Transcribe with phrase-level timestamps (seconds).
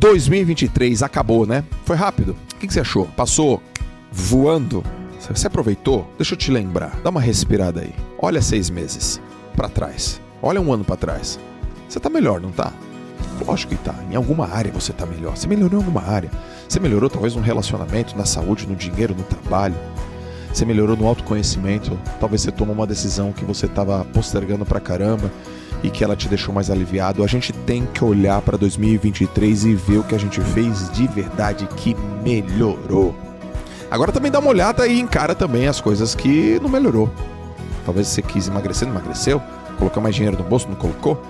[0.00, 1.62] 2023 acabou, né?
[1.84, 2.34] Foi rápido.
[2.54, 3.04] O que você achou?
[3.08, 3.62] Passou
[4.10, 4.82] voando?
[5.20, 6.10] Você aproveitou?
[6.16, 6.98] Deixa eu te lembrar.
[7.04, 7.94] Dá uma respirada aí.
[8.18, 9.20] Olha seis meses
[9.54, 10.18] para trás.
[10.40, 11.38] Olha um ano para trás.
[11.86, 12.72] Você tá melhor, não tá?
[13.46, 13.94] Lógico que tá.
[14.10, 15.36] Em alguma área você tá melhor.
[15.36, 16.30] Você melhorou em alguma área.
[16.66, 19.76] Você melhorou talvez no relacionamento, na saúde, no dinheiro, no trabalho.
[20.50, 21.98] Você melhorou no autoconhecimento.
[22.18, 25.30] Talvez você tomou uma decisão que você estava postergando pra caramba
[25.82, 27.22] e que ela te deixou mais aliviado.
[27.22, 31.06] A gente tem que olhar para 2023 e ver o que a gente fez de
[31.06, 33.14] verdade que melhorou.
[33.90, 37.10] Agora também dá uma olhada e encara também as coisas que não melhorou.
[37.84, 39.42] Talvez você quis emagrecer, não emagreceu,
[39.78, 41.20] colocou mais dinheiro no bolso, não colocou,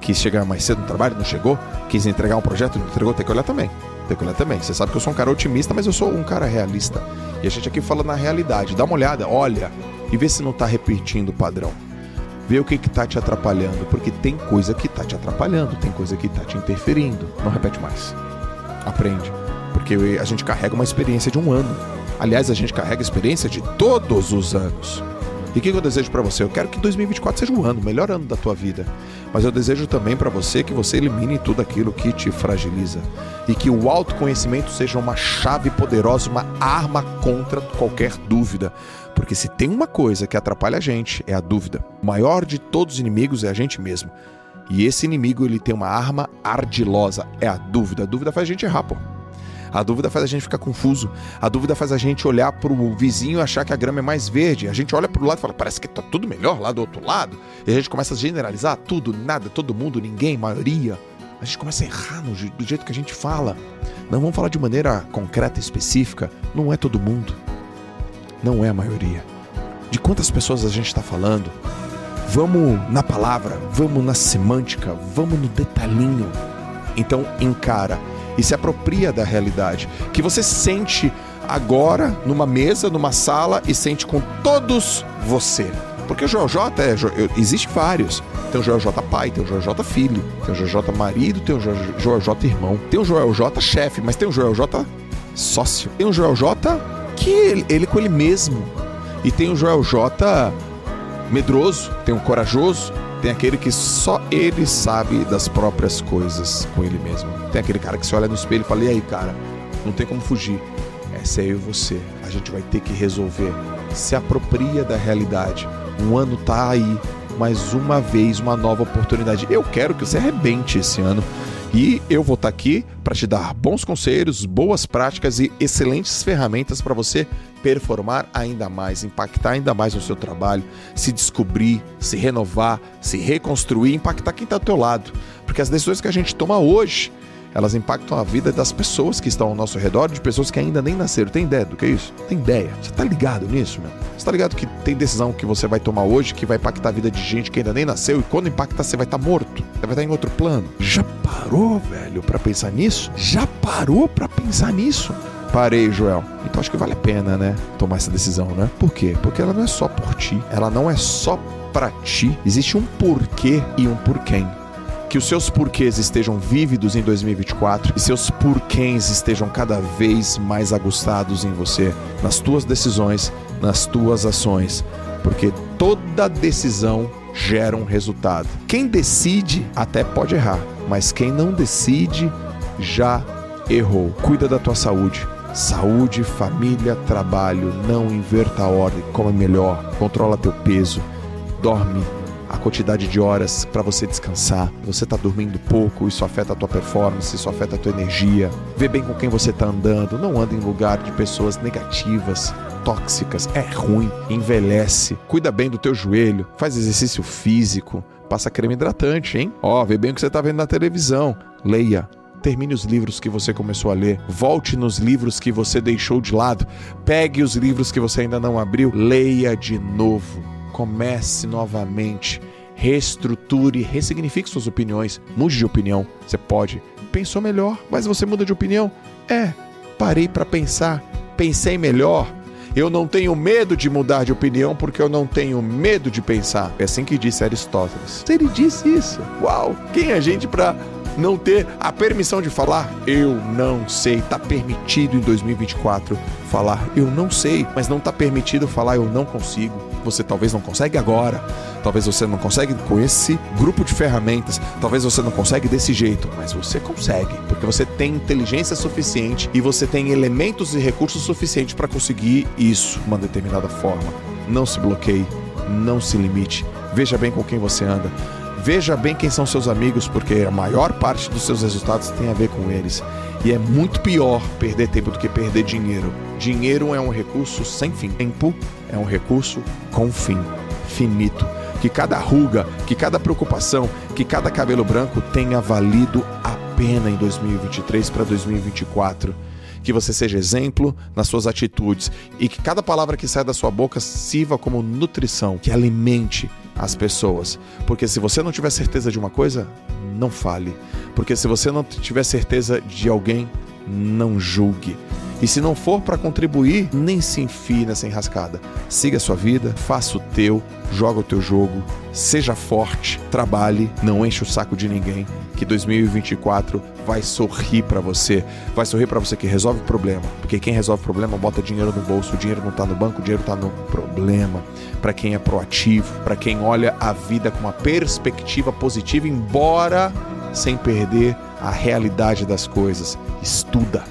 [0.00, 1.58] quis chegar mais cedo no trabalho, não chegou,
[1.88, 3.70] quis entregar um projeto, não entregou, tem que olhar também.
[4.08, 4.58] Tem que olhar também.
[4.58, 7.02] Você sabe que eu sou um cara otimista, mas eu sou um cara realista.
[7.42, 8.74] E a gente aqui fala na realidade.
[8.74, 9.70] Dá uma olhada, olha
[10.10, 11.72] e vê se não está repetindo o padrão.
[12.48, 16.16] Vê o que está te atrapalhando, porque tem coisa que está te atrapalhando, tem coisa
[16.16, 17.28] que está te interferindo.
[17.44, 18.14] Não repete mais.
[18.86, 19.30] Aprende.
[19.74, 21.76] Porque a gente carrega uma experiência de um ano.
[22.18, 25.02] Aliás, a gente carrega a experiência de todos os anos.
[25.54, 26.42] E o que eu desejo para você?
[26.42, 28.86] Eu quero que 2024 seja o ano, o melhor ano da tua vida.
[29.32, 33.00] Mas eu desejo também para você que você elimine tudo aquilo que te fragiliza.
[33.46, 38.72] E que o autoconhecimento seja uma chave poderosa, uma arma contra qualquer dúvida.
[39.28, 41.84] Porque se tem uma coisa que atrapalha a gente, é a dúvida.
[42.02, 44.10] O maior de todos os inimigos é a gente mesmo.
[44.70, 48.04] E esse inimigo ele tem uma arma ardilosa, é a dúvida.
[48.04, 48.96] A dúvida faz a gente errar, pô.
[49.70, 51.10] A dúvida faz a gente ficar confuso.
[51.42, 54.02] A dúvida faz a gente olhar para o vizinho e achar que a grama é
[54.02, 54.66] mais verde.
[54.66, 56.80] A gente olha para o lado e fala, parece que tá tudo melhor lá do
[56.80, 57.38] outro lado.
[57.66, 60.98] E a gente começa a generalizar tudo, nada, todo mundo, ninguém, maioria.
[61.38, 63.58] A gente começa a errar no, do jeito que a gente fala.
[64.10, 66.30] Não vamos falar de maneira concreta específica.
[66.54, 67.47] Não é todo mundo.
[68.42, 69.24] Não é a maioria.
[69.90, 71.50] De quantas pessoas a gente está falando?
[72.28, 76.30] Vamos na palavra, vamos na semântica, vamos no detalhinho.
[76.96, 77.98] Então encara
[78.36, 79.88] e se apropria da realidade.
[80.12, 81.12] Que você sente
[81.48, 85.70] agora numa mesa, numa sala e sente com todos você.
[86.06, 86.94] Porque o Joel J é,
[87.36, 88.22] existe vários.
[88.50, 91.40] Tem o Joel J pai, tem o Joel J filho, tem o Joel J marido,
[91.40, 91.60] tem o
[91.98, 94.86] Joel J irmão, tem o Joel J chefe, mas tem o Joel J
[95.34, 95.90] sócio.
[95.98, 96.80] Tem o Joel J
[97.18, 98.62] que ele, ele com ele mesmo.
[99.24, 100.52] E tem o Joel J
[101.30, 106.98] medroso, tem o corajoso, tem aquele que só ele sabe das próprias coisas com ele
[106.98, 107.28] mesmo.
[107.52, 109.34] Tem aquele cara que se olha no espelho e fala: E aí, cara,
[109.84, 110.60] não tem como fugir.
[111.20, 112.00] Essa é eu e você.
[112.24, 113.52] A gente vai ter que resolver.
[113.92, 115.68] Se apropria da realidade.
[116.00, 116.98] Um ano tá aí.
[117.38, 119.46] Mais uma vez, uma nova oportunidade.
[119.48, 121.22] Eu quero que você arrebente esse ano.
[121.72, 126.22] E eu vou estar tá aqui para te dar bons conselhos, boas práticas e excelentes
[126.22, 127.26] ferramentas para você
[127.62, 130.64] performar ainda mais, impactar ainda mais no seu trabalho,
[130.94, 135.12] se descobrir, se renovar, se reconstruir, impactar quem está ao teu lado.
[135.44, 137.12] Porque as decisões que a gente toma hoje
[137.58, 140.80] elas impactam a vida das pessoas que estão ao nosso redor, de pessoas que ainda
[140.80, 141.28] nem nasceram.
[141.28, 142.14] Tem ideia do que é isso?
[142.28, 142.70] Tem ideia.
[142.80, 143.90] Você tá ligado nisso, meu?
[144.16, 146.92] Você tá ligado que tem decisão que você vai tomar hoje que vai impactar a
[146.92, 149.64] vida de gente que ainda nem nasceu e quando impactar você vai estar tá morto.
[149.74, 150.68] Você vai estar tá em outro plano.
[150.78, 153.10] Já parou, velho, para pensar nisso?
[153.16, 155.12] Já parou para pensar nisso?
[155.52, 156.22] Parei, Joel.
[156.44, 157.56] Então acho que vale a pena, né?
[157.76, 158.70] Tomar essa decisão, né?
[158.78, 159.16] Por quê?
[159.20, 160.40] Porque ela não é só por ti.
[160.52, 161.36] Ela não é só
[161.72, 162.38] para ti.
[162.46, 164.46] Existe um porquê e um por quem
[165.08, 170.72] que os seus porquês estejam vívidos em 2024 e seus porquês estejam cada vez mais
[170.72, 174.84] aguçados em você, nas tuas decisões, nas tuas ações,
[175.22, 178.48] porque toda decisão gera um resultado.
[178.66, 180.58] Quem decide até pode errar,
[180.88, 182.30] mas quem não decide
[182.78, 183.22] já
[183.70, 184.10] errou.
[184.22, 185.26] Cuida da tua saúde.
[185.54, 191.00] Saúde, família, trabalho, não inverta a ordem, come melhor, controla teu peso,
[191.62, 192.17] dorme
[192.48, 194.72] a quantidade de horas para você descansar.
[194.84, 198.50] Você está dormindo pouco, isso afeta a tua performance, isso afeta a tua energia.
[198.76, 202.54] Vê bem com quem você está andando, não anda em lugar de pessoas negativas,
[202.84, 205.16] tóxicas, é ruim, envelhece.
[205.28, 209.52] Cuida bem do teu joelho, faz exercício físico, passa creme hidratante, hein?
[209.62, 211.36] Ó, vê bem o que você está vendo na televisão.
[211.64, 212.08] Leia,
[212.40, 214.20] Termine os livros que você começou a ler.
[214.28, 216.64] Volte nos livros que você deixou de lado.
[217.04, 218.92] Pegue os livros que você ainda não abriu.
[218.94, 220.40] Leia de novo
[220.78, 222.40] comece novamente,
[222.78, 226.06] reestruture, ressignifique suas opiniões, mude de opinião.
[226.24, 226.80] Você pode.
[227.10, 228.90] Pensou melhor, mas você muda de opinião?
[229.28, 229.52] É,
[229.98, 231.02] parei para pensar,
[231.36, 232.32] pensei melhor.
[232.76, 236.72] Eu não tenho medo de mudar de opinião porque eu não tenho medo de pensar.
[236.78, 238.24] É assim que disse Aristóteles.
[238.28, 239.20] Ele disse isso.
[239.42, 239.74] Uau!
[239.92, 240.76] Quem é a gente para
[241.16, 242.88] não ter a permissão de falar?
[243.06, 244.20] Eu não sei.
[244.20, 246.16] Tá permitido em 2024
[246.48, 249.87] falar eu não sei, mas não tá permitido falar eu não consigo.
[250.04, 251.44] Você talvez não consegue agora,
[251.82, 256.28] talvez você não consegue com esse grupo de ferramentas, talvez você não consegue desse jeito,
[256.36, 261.74] mas você consegue, porque você tem inteligência suficiente e você tem elementos e recursos suficientes
[261.74, 264.12] para conseguir isso de uma determinada forma.
[264.48, 265.26] Não se bloqueie,
[265.68, 266.64] não se limite.
[266.94, 268.10] Veja bem com quem você anda.
[268.62, 272.34] Veja bem quem são seus amigos, porque a maior parte dos seus resultados tem a
[272.34, 273.02] ver com eles.
[273.44, 276.12] E é muito pior perder tempo do que perder dinheiro.
[276.38, 278.10] Dinheiro é um recurso sem fim.
[278.10, 278.54] Tempo
[278.90, 279.62] é um recurso
[279.92, 280.38] com fim,
[280.86, 281.46] finito.
[281.80, 287.16] Que cada ruga, que cada preocupação, que cada cabelo branco tenha valido a pena em
[287.16, 289.34] 2023 para 2024
[289.82, 293.70] que você seja exemplo nas suas atitudes e que cada palavra que sai da sua
[293.70, 297.58] boca sirva como nutrição, que alimente as pessoas.
[297.86, 299.66] Porque se você não tiver certeza de uma coisa,
[300.16, 300.76] não fale.
[301.14, 303.48] Porque se você não tiver certeza de alguém,
[303.88, 304.96] não julgue.
[305.40, 308.60] E se não for para contribuir, nem se enfie nessa enrascada.
[308.88, 310.60] Siga a sua vida, faça o teu,
[310.92, 311.82] joga o teu jogo,
[312.12, 315.24] seja forte, trabalhe, não enche o saco de ninguém,
[315.56, 318.44] que 2024 vai sorrir para você.
[318.74, 321.92] Vai sorrir para você que resolve o problema, porque quem resolve o problema bota dinheiro
[321.94, 324.60] no bolso, o dinheiro não tá no banco, o dinheiro tá no problema.
[325.00, 330.12] Para quem é proativo, para quem olha a vida com uma perspectiva positiva, embora
[330.52, 333.16] sem perder a realidade das coisas.
[333.42, 334.04] Estuda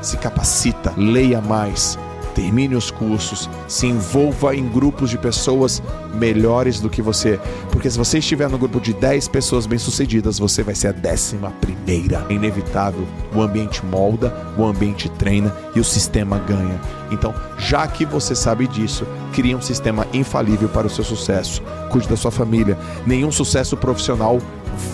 [0.00, 1.98] se capacita, leia mais,
[2.34, 5.82] termine os cursos, se envolva em grupos de pessoas
[6.14, 7.38] melhores do que você.
[7.70, 11.50] Porque se você estiver no grupo de 10 pessoas bem-sucedidas, você vai ser a décima
[11.60, 12.24] primeira.
[12.28, 13.04] É inevitável.
[13.34, 16.80] O ambiente molda, o ambiente treina e o sistema ganha.
[17.10, 19.04] Então, já que você sabe disso,
[19.38, 21.62] crie um sistema infalível para o seu sucesso.
[21.90, 22.76] Cuide da sua família.
[23.06, 24.40] Nenhum sucesso profissional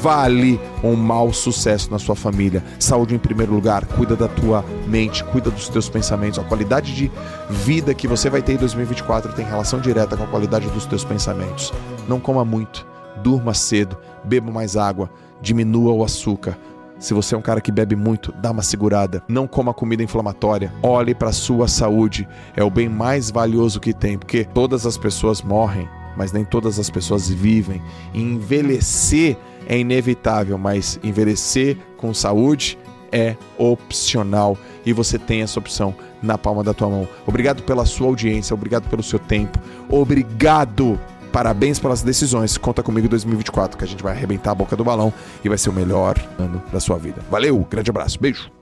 [0.02, 2.62] vale um mau sucesso na sua família.
[2.78, 6.38] Saúde em primeiro lugar, cuida da tua mente, cuida dos teus pensamentos.
[6.38, 7.10] A qualidade de
[7.48, 11.04] vida que você vai ter em 2024 tem relação direta com a qualidade dos teus
[11.04, 11.72] pensamentos.
[12.06, 12.86] Não coma muito,
[13.22, 15.08] durma cedo, beba mais água,
[15.40, 16.58] diminua o açúcar.
[17.04, 19.22] Se você é um cara que bebe muito, dá uma segurada.
[19.28, 20.72] Não coma comida inflamatória.
[20.82, 22.26] Olhe para sua saúde.
[22.56, 25.86] É o bem mais valioso que tem, porque todas as pessoas morrem,
[26.16, 27.82] mas nem todas as pessoas vivem.
[28.14, 29.36] E envelhecer
[29.66, 32.78] é inevitável, mas envelhecer com saúde
[33.12, 34.56] é opcional
[34.86, 37.06] e você tem essa opção na palma da tua mão.
[37.26, 39.58] Obrigado pela sua audiência, obrigado pelo seu tempo,
[39.90, 40.98] obrigado.
[41.34, 42.56] Parabéns pelas decisões.
[42.56, 45.12] Conta comigo em 2024 que a gente vai arrebentar a boca do balão
[45.44, 47.20] e vai ser o melhor ano da sua vida.
[47.28, 48.53] Valeu, grande abraço, beijo.